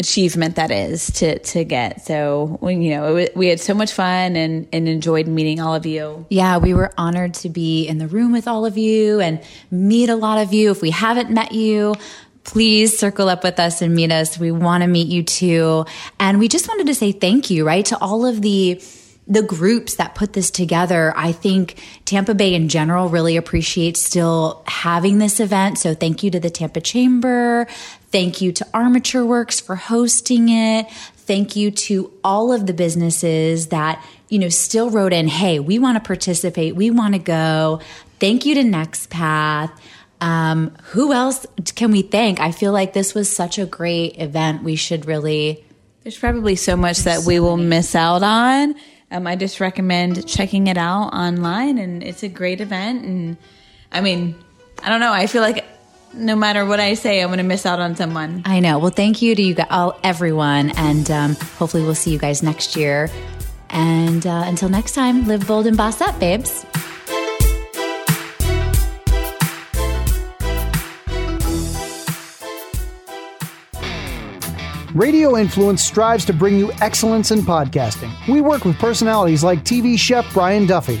achievement 0.00 0.56
that 0.56 0.70
is 0.72 1.10
to 1.12 1.38
to 1.38 1.64
get. 1.64 2.04
So, 2.04 2.58
we- 2.60 2.74
you 2.74 2.90
know, 2.90 3.26
we 3.36 3.46
had 3.48 3.60
so 3.60 3.74
much 3.74 3.92
fun 3.92 4.34
and 4.34 4.66
and 4.72 4.88
enjoyed 4.88 5.28
meeting 5.28 5.60
all 5.60 5.74
of 5.74 5.86
you. 5.86 6.26
Yeah, 6.30 6.58
we 6.58 6.74
were 6.74 6.90
honored 6.98 7.34
to 7.34 7.48
be 7.48 7.86
in 7.86 7.98
the 7.98 8.08
room 8.08 8.32
with 8.32 8.48
all 8.48 8.66
of 8.66 8.76
you 8.76 9.20
and 9.20 9.38
meet 9.70 10.08
a 10.08 10.16
lot 10.16 10.38
of 10.38 10.52
you. 10.52 10.70
If 10.72 10.82
we 10.82 10.90
haven't 10.90 11.30
met 11.30 11.52
you, 11.52 11.94
please 12.42 12.98
circle 12.98 13.28
up 13.28 13.44
with 13.44 13.60
us 13.60 13.82
and 13.82 13.94
meet 13.94 14.10
us. 14.10 14.38
We 14.38 14.50
want 14.50 14.82
to 14.82 14.88
meet 14.88 15.08
you 15.08 15.22
too. 15.22 15.84
And 16.18 16.38
we 16.38 16.48
just 16.48 16.66
wanted 16.66 16.86
to 16.86 16.94
say 16.94 17.12
thank 17.12 17.50
you, 17.50 17.66
right, 17.66 17.84
to 17.86 17.98
all 18.00 18.24
of 18.26 18.40
the 18.42 18.82
the 19.30 19.42
groups 19.42 19.94
that 19.94 20.16
put 20.16 20.32
this 20.32 20.50
together. 20.50 21.14
I 21.16 21.30
think 21.30 21.80
Tampa 22.04 22.34
Bay 22.34 22.52
in 22.52 22.68
general 22.68 23.08
really 23.08 23.36
appreciates 23.36 24.02
still 24.02 24.64
having 24.66 25.18
this 25.18 25.38
event. 25.38 25.78
So 25.78 25.94
thank 25.94 26.24
you 26.24 26.32
to 26.32 26.40
the 26.40 26.50
Tampa 26.50 26.80
Chamber. 26.80 27.68
Thank 28.10 28.40
you 28.40 28.50
to 28.50 28.66
Armature 28.74 29.24
Works 29.24 29.60
for 29.60 29.76
hosting 29.76 30.48
it. 30.48 30.90
Thank 30.90 31.54
you 31.54 31.70
to 31.70 32.12
all 32.24 32.52
of 32.52 32.66
the 32.66 32.72
businesses 32.72 33.68
that, 33.68 34.04
you 34.28 34.40
know, 34.40 34.48
still 34.48 34.90
wrote 34.90 35.12
in, 35.12 35.28
hey, 35.28 35.60
we 35.60 35.78
want 35.78 35.96
to 35.96 36.04
participate. 36.04 36.74
We 36.74 36.90
want 36.90 37.14
to 37.14 37.20
go. 37.20 37.80
Thank 38.18 38.44
you 38.44 38.56
to 38.56 38.62
NextPath. 38.62 39.70
Um, 40.20 40.74
who 40.86 41.12
else 41.12 41.46
can 41.76 41.92
we 41.92 42.02
thank? 42.02 42.40
I 42.40 42.50
feel 42.50 42.72
like 42.72 42.94
this 42.94 43.14
was 43.14 43.30
such 43.34 43.58
a 43.58 43.64
great 43.64 44.18
event. 44.18 44.64
We 44.64 44.74
should 44.74 45.06
really 45.06 45.64
There's 46.02 46.18
probably 46.18 46.56
so 46.56 46.76
much 46.76 46.98
that 47.00 47.22
we 47.22 47.38
will 47.38 47.56
miss 47.56 47.94
out 47.94 48.24
on. 48.24 48.74
Um, 49.10 49.26
I 49.26 49.36
just 49.36 49.60
recommend 49.60 50.26
checking 50.26 50.68
it 50.68 50.76
out 50.76 51.12
online, 51.12 51.78
and 51.78 52.02
it's 52.02 52.22
a 52.22 52.28
great 52.28 52.60
event. 52.60 53.04
And 53.04 53.36
I 53.90 54.00
mean, 54.00 54.36
I 54.82 54.88
don't 54.88 55.00
know. 55.00 55.12
I 55.12 55.26
feel 55.26 55.42
like 55.42 55.64
no 56.12 56.36
matter 56.36 56.64
what 56.64 56.80
I 56.80 56.94
say, 56.94 57.22
I'm 57.22 57.28
going 57.28 57.38
to 57.38 57.44
miss 57.44 57.66
out 57.66 57.80
on 57.80 57.96
someone. 57.96 58.42
I 58.44 58.60
know. 58.60 58.78
Well, 58.78 58.90
thank 58.90 59.22
you 59.22 59.34
to 59.34 59.42
you 59.42 59.56
all, 59.70 59.98
everyone, 60.02 60.70
and 60.70 61.10
um, 61.10 61.34
hopefully 61.34 61.82
we'll 61.82 61.94
see 61.94 62.12
you 62.12 62.18
guys 62.18 62.42
next 62.42 62.76
year. 62.76 63.10
And 63.68 64.26
uh, 64.26 64.42
until 64.46 64.68
next 64.68 64.94
time, 64.94 65.26
live 65.26 65.46
bold 65.46 65.66
and 65.66 65.76
boss 65.76 66.00
up, 66.00 66.18
babes. 66.18 66.64
Radio 74.94 75.36
Influence 75.36 75.84
strives 75.84 76.24
to 76.24 76.32
bring 76.32 76.58
you 76.58 76.72
excellence 76.80 77.30
in 77.30 77.40
podcasting. 77.40 78.10
We 78.26 78.40
work 78.40 78.64
with 78.64 78.76
personalities 78.76 79.44
like 79.44 79.64
TV 79.64 79.96
chef 79.96 80.32
Brian 80.34 80.66
Duffy, 80.66 81.00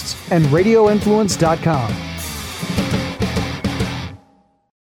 Podcasts, 0.01 0.31
and 0.31 0.45
RadioInfluence.com. 0.47 2.10